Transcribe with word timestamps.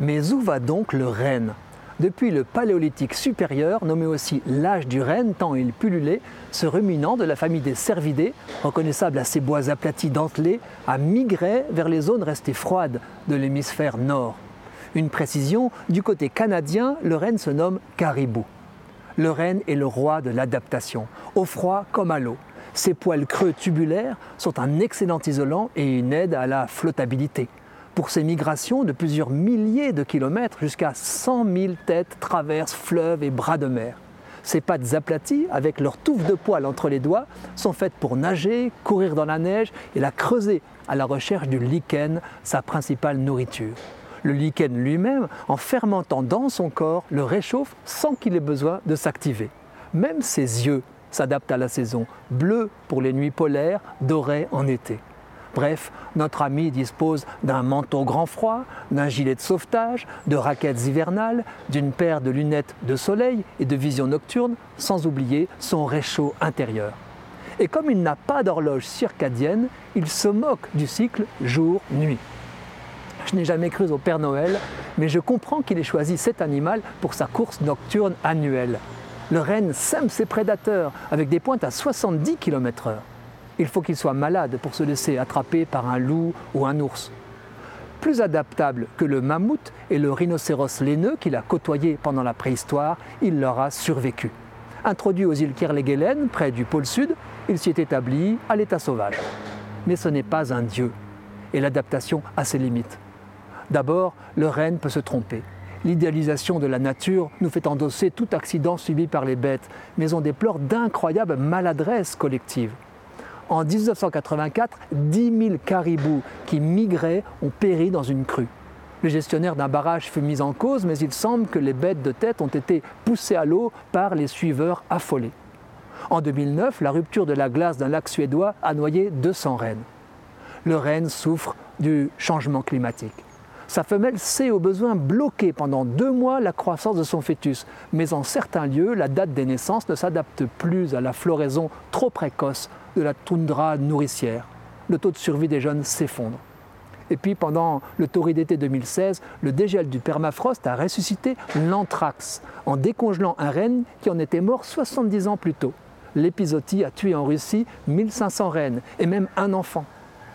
Mais 0.00 0.32
où 0.32 0.40
va 0.40 0.58
donc 0.58 0.92
le 0.92 1.06
renne? 1.06 1.52
Depuis 2.00 2.32
le 2.32 2.42
Paléolithique 2.42 3.14
supérieur, 3.14 3.84
nommé 3.84 4.06
aussi 4.06 4.42
l'âge 4.46 4.88
du 4.88 5.00
renne, 5.00 5.34
tant 5.34 5.54
il 5.54 5.72
pullulait, 5.72 6.20
ce 6.50 6.66
ruminant 6.66 7.16
de 7.16 7.22
la 7.22 7.36
famille 7.36 7.60
des 7.60 7.76
cervidés, 7.76 8.34
reconnaissable 8.64 9.18
à 9.18 9.24
ses 9.24 9.38
bois 9.38 9.70
aplatis 9.70 10.10
dentelés, 10.10 10.58
a 10.88 10.98
migré 10.98 11.64
vers 11.70 11.88
les 11.88 12.00
zones 12.00 12.24
restées 12.24 12.52
froides 12.52 13.00
de 13.28 13.36
l'hémisphère 13.36 13.96
nord. 13.96 14.34
Une 14.96 15.08
précision, 15.08 15.70
du 15.88 16.02
côté 16.02 16.28
canadien, 16.28 16.96
le 17.04 17.14
renne 17.14 17.38
se 17.38 17.50
nomme 17.50 17.78
caribou. 17.96 18.44
Le 19.16 19.30
renne 19.30 19.60
est 19.68 19.76
le 19.76 19.86
roi 19.86 20.20
de 20.20 20.30
l'adaptation, 20.30 21.06
au 21.36 21.44
froid 21.44 21.84
comme 21.92 22.10
à 22.10 22.18
l'eau. 22.18 22.38
Ses 22.74 22.94
poils 22.94 23.26
creux 23.26 23.52
tubulaires 23.52 24.16
sont 24.36 24.58
un 24.58 24.80
excellent 24.80 25.20
isolant 25.24 25.70
et 25.76 25.98
une 25.98 26.12
aide 26.12 26.34
à 26.34 26.48
la 26.48 26.66
flottabilité. 26.66 27.48
Pour 27.94 28.08
ces 28.08 28.24
migrations 28.24 28.84
de 28.84 28.92
plusieurs 28.92 29.28
milliers 29.28 29.92
de 29.92 30.02
kilomètres, 30.02 30.56
jusqu'à 30.60 30.92
100 30.94 31.44
000 31.44 31.74
têtes 31.84 32.16
traversent 32.20 32.72
fleuves 32.72 33.22
et 33.22 33.28
bras 33.28 33.58
de 33.58 33.66
mer. 33.66 33.98
Ces 34.42 34.62
pattes 34.62 34.94
aplaties, 34.94 35.46
avec 35.50 35.78
leurs 35.78 35.98
touffes 35.98 36.26
de 36.26 36.32
poils 36.32 36.64
entre 36.64 36.88
les 36.88 37.00
doigts, 37.00 37.26
sont 37.54 37.74
faites 37.74 37.92
pour 37.92 38.16
nager, 38.16 38.72
courir 38.82 39.14
dans 39.14 39.26
la 39.26 39.38
neige 39.38 39.72
et 39.94 40.00
la 40.00 40.10
creuser 40.10 40.62
à 40.88 40.96
la 40.96 41.04
recherche 41.04 41.48
du 41.48 41.58
lichen, 41.58 42.22
sa 42.42 42.62
principale 42.62 43.18
nourriture. 43.18 43.74
Le 44.22 44.32
lichen 44.32 44.74
lui-même, 44.74 45.28
en 45.48 45.58
fermentant 45.58 46.22
dans 46.22 46.48
son 46.48 46.70
corps, 46.70 47.04
le 47.10 47.24
réchauffe 47.24 47.76
sans 47.84 48.14
qu'il 48.14 48.34
ait 48.34 48.40
besoin 48.40 48.80
de 48.86 48.96
s'activer. 48.96 49.50
Même 49.92 50.22
ses 50.22 50.66
yeux 50.66 50.82
s'adaptent 51.10 51.52
à 51.52 51.58
la 51.58 51.68
saison, 51.68 52.06
bleu 52.30 52.70
pour 52.88 53.02
les 53.02 53.12
nuits 53.12 53.30
polaires, 53.30 53.80
doré 54.00 54.48
en 54.50 54.66
été. 54.66 54.98
Bref, 55.54 55.92
notre 56.16 56.42
ami 56.42 56.70
dispose 56.70 57.26
d'un 57.42 57.62
manteau 57.62 58.04
grand 58.04 58.26
froid, 58.26 58.64
d'un 58.90 59.08
gilet 59.08 59.34
de 59.34 59.40
sauvetage, 59.40 60.06
de 60.26 60.36
raquettes 60.36 60.86
hivernales, 60.86 61.44
d'une 61.68 61.92
paire 61.92 62.20
de 62.20 62.30
lunettes 62.30 62.74
de 62.82 62.96
soleil 62.96 63.44
et 63.60 63.66
de 63.66 63.76
vision 63.76 64.06
nocturne, 64.06 64.54
sans 64.78 65.06
oublier 65.06 65.48
son 65.58 65.84
réchaud 65.84 66.34
intérieur. 66.40 66.92
Et 67.58 67.68
comme 67.68 67.90
il 67.90 68.02
n'a 68.02 68.16
pas 68.16 68.42
d'horloge 68.42 68.86
circadienne, 68.86 69.68
il 69.94 70.08
se 70.08 70.28
moque 70.28 70.68
du 70.74 70.86
cycle 70.86 71.24
jour-nuit. 71.42 72.18
Je 73.26 73.36
n'ai 73.36 73.44
jamais 73.44 73.68
cru 73.70 73.90
au 73.90 73.98
Père 73.98 74.18
Noël, 74.18 74.58
mais 74.96 75.08
je 75.08 75.20
comprends 75.20 75.60
qu'il 75.60 75.78
ait 75.78 75.84
choisi 75.84 76.16
cet 76.16 76.40
animal 76.40 76.80
pour 77.00 77.14
sa 77.14 77.26
course 77.26 77.60
nocturne 77.60 78.14
annuelle. 78.24 78.78
Le 79.30 79.40
renne 79.40 79.72
sème 79.72 80.08
ses 80.08 80.26
prédateurs 80.26 80.92
avec 81.10 81.28
des 81.28 81.40
pointes 81.40 81.64
à 81.64 81.70
70 81.70 82.36
km/h. 82.38 82.96
Il 83.58 83.66
faut 83.66 83.82
qu'il 83.82 83.96
soit 83.96 84.14
malade 84.14 84.58
pour 84.60 84.74
se 84.74 84.82
laisser 84.82 85.18
attraper 85.18 85.64
par 85.64 85.88
un 85.88 85.98
loup 85.98 86.32
ou 86.54 86.66
un 86.66 86.78
ours. 86.80 87.10
Plus 88.00 88.20
adaptable 88.20 88.86
que 88.96 89.04
le 89.04 89.20
mammouth 89.20 89.72
et 89.90 89.98
le 89.98 90.12
rhinocéros 90.12 90.80
laineux 90.80 91.16
qu'il 91.20 91.36
a 91.36 91.42
côtoyé 91.42 91.98
pendant 92.02 92.22
la 92.22 92.34
préhistoire, 92.34 92.96
il 93.20 93.38
leur 93.38 93.60
a 93.60 93.70
survécu. 93.70 94.30
Introduit 94.84 95.24
aux 95.24 95.34
îles 95.34 95.52
Kerguelen, 95.52 96.28
près 96.28 96.50
du 96.50 96.64
pôle 96.64 96.86
sud, 96.86 97.14
il 97.48 97.58
s'y 97.58 97.68
est 97.68 97.78
établi 97.78 98.38
à 98.48 98.56
l'état 98.56 98.80
sauvage. 98.80 99.16
Mais 99.86 99.94
ce 99.94 100.08
n'est 100.08 100.24
pas 100.24 100.52
un 100.52 100.62
dieu, 100.62 100.90
et 101.52 101.60
l'adaptation 101.60 102.22
a 102.36 102.44
ses 102.44 102.58
limites. 102.58 102.98
D'abord, 103.70 104.14
le 104.36 104.48
renne 104.48 104.78
peut 104.78 104.88
se 104.88 104.98
tromper. 104.98 105.42
L'idéalisation 105.84 106.58
de 106.58 106.66
la 106.66 106.78
nature 106.78 107.30
nous 107.40 107.50
fait 107.50 107.66
endosser 107.66 108.10
tout 108.10 108.28
accident 108.32 108.76
subi 108.76 109.06
par 109.06 109.24
les 109.24 109.36
bêtes, 109.36 109.68
mais 109.98 110.14
on 110.14 110.20
déplore 110.20 110.58
d'incroyables 110.58 111.36
maladresses 111.36 112.16
collectives. 112.16 112.72
En 113.52 113.66
1984, 113.66 114.78
10 114.92 115.38
000 115.48 115.56
caribous 115.62 116.22
qui 116.46 116.58
migraient 116.58 117.22
ont 117.42 117.50
péri 117.50 117.90
dans 117.90 118.02
une 118.02 118.24
crue. 118.24 118.48
Le 119.02 119.10
gestionnaire 119.10 119.56
d'un 119.56 119.68
barrage 119.68 120.10
fut 120.10 120.22
mis 120.22 120.40
en 120.40 120.54
cause, 120.54 120.86
mais 120.86 120.96
il 120.96 121.12
semble 121.12 121.46
que 121.46 121.58
les 121.58 121.74
bêtes 121.74 122.00
de 122.00 122.12
tête 122.12 122.40
ont 122.40 122.46
été 122.46 122.82
poussées 123.04 123.36
à 123.36 123.44
l'eau 123.44 123.70
par 123.92 124.14
les 124.14 124.26
suiveurs 124.26 124.84
affolés. 124.88 125.32
En 126.08 126.22
2009, 126.22 126.80
la 126.80 126.92
rupture 126.92 127.26
de 127.26 127.34
la 127.34 127.50
glace 127.50 127.76
d'un 127.76 127.88
lac 127.88 128.08
suédois 128.08 128.54
a 128.62 128.72
noyé 128.72 129.10
200 129.10 129.56
rennes. 129.56 129.82
Le 130.64 130.78
renne 130.78 131.10
souffre 131.10 131.54
du 131.78 132.08
changement 132.16 132.62
climatique. 132.62 133.12
Sa 133.68 133.82
femelle 133.82 134.18
sait 134.18 134.50
au 134.50 134.58
besoin 134.58 134.94
bloquer 134.94 135.52
pendant 135.52 135.84
deux 135.84 136.10
mois 136.10 136.40
la 136.40 136.52
croissance 136.52 136.96
de 136.96 137.02
son 137.02 137.20
fœtus, 137.20 137.66
mais 137.92 138.12
en 138.12 138.22
certains 138.22 138.66
lieux, 138.66 138.94
la 138.94 139.08
date 139.08 139.32
des 139.34 139.46
naissances 139.46 139.88
ne 139.88 139.94
s'adapte 139.94 140.44
plus 140.58 140.94
à 140.94 141.00
la 141.00 141.12
floraison 141.12 141.70
trop 141.90 142.10
précoce 142.10 142.68
de 142.96 143.02
la 143.02 143.14
toundra 143.14 143.76
nourricière. 143.76 144.46
Le 144.88 144.98
taux 144.98 145.10
de 145.10 145.16
survie 145.16 145.48
des 145.48 145.60
jeunes 145.60 145.84
s'effondre. 145.84 146.38
Et 147.10 147.16
puis 147.16 147.34
pendant 147.34 147.82
le 147.98 148.08
torride 148.08 148.36
d'été 148.36 148.56
2016, 148.56 149.20
le 149.42 149.52
dégel 149.52 149.88
du 149.88 149.98
permafrost 149.98 150.66
a 150.66 150.76
ressuscité 150.76 151.36
l'anthrax 151.54 152.42
en 152.64 152.76
décongelant 152.76 153.34
un 153.38 153.50
renne 153.50 153.82
qui 154.00 154.10
en 154.10 154.18
était 154.18 154.40
mort 154.40 154.64
70 154.64 155.28
ans 155.28 155.36
plus 155.36 155.54
tôt. 155.54 155.74
L'épisodie 156.14 156.84
a 156.84 156.90
tué 156.90 157.14
en 157.14 157.24
Russie 157.24 157.66
1500 157.86 158.48
rennes 158.48 158.80
et 158.98 159.06
même 159.06 159.28
un 159.36 159.52
enfant. 159.52 159.84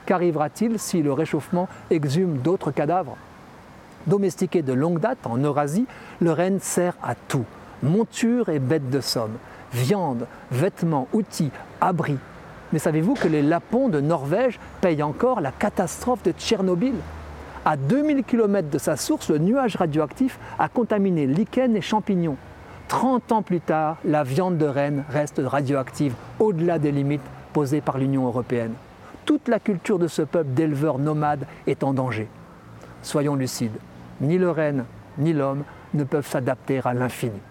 Qu'arrivera-t-il 0.08 0.80
si 0.80 1.04
le 1.04 1.12
réchauffement 1.12 1.68
exhume 1.92 2.38
d'autres 2.38 2.72
cadavres? 2.72 3.18
Domestiqué 4.08 4.62
de 4.62 4.72
longue 4.72 5.02
date 5.02 5.28
en 5.28 5.38
Eurasie, 5.38 5.86
le 6.22 6.32
renne 6.32 6.60
sert 6.62 6.96
à 7.04 7.14
tout 7.14 7.44
monture 7.84 8.48
et 8.48 8.60
bête 8.60 8.90
de 8.90 9.02
somme, 9.02 9.36
viande, 9.74 10.26
vêtements, 10.50 11.10
outils, 11.12 11.52
abris. 11.82 12.18
Mais 12.72 12.80
savez-vous 12.80 13.16
que 13.16 13.28
les 13.28 13.42
Lapons 13.42 13.90
de 13.90 14.00
Norvège 14.00 14.62
payent 14.80 15.04
encore 15.04 15.42
la 15.42 15.52
catastrophe 15.52 16.24
de 16.24 16.32
Tchernobyl? 16.32 16.96
À 17.66 17.76
2000 17.76 18.24
km 18.24 18.70
de 18.70 18.78
sa 18.78 18.96
source, 18.96 19.30
le 19.30 19.40
nuage 19.40 19.76
radioactif 19.76 20.40
a 20.58 20.70
contaminé 20.70 21.28
lichen 21.28 21.76
et 21.76 21.82
champignons. 21.82 22.38
30 22.88 23.34
ans 23.34 23.42
plus 23.42 23.60
tard, 23.60 23.98
la 24.06 24.24
viande 24.24 24.58
de 24.58 24.68
renne 24.68 25.04
reste 25.10 25.42
radioactive 25.46 26.14
au-delà 26.40 26.80
des 26.80 26.94
limites 26.94 27.20
posées 27.52 27.82
par 27.82 27.98
l'Union 27.98 28.26
européenne. 28.26 28.74
Toute 29.28 29.50
la 29.50 29.60
culture 29.60 30.00
de 30.00 30.08
ce 30.08 30.22
peuple 30.22 30.52
d'éleveurs 30.52 31.00
nomades 31.00 31.46
est 31.68 31.84
en 31.84 31.94
danger. 31.94 32.30
Soyons 33.04 33.36
lucides, 33.36 33.78
ni 34.22 34.38
le 34.38 34.50
renne 34.50 34.86
ni 35.18 35.34
l'homme 35.34 35.64
ne 35.94 36.06
peuvent 36.06 36.26
s'adapter 36.26 36.80
à 36.86 36.94
l'infini. 36.94 37.42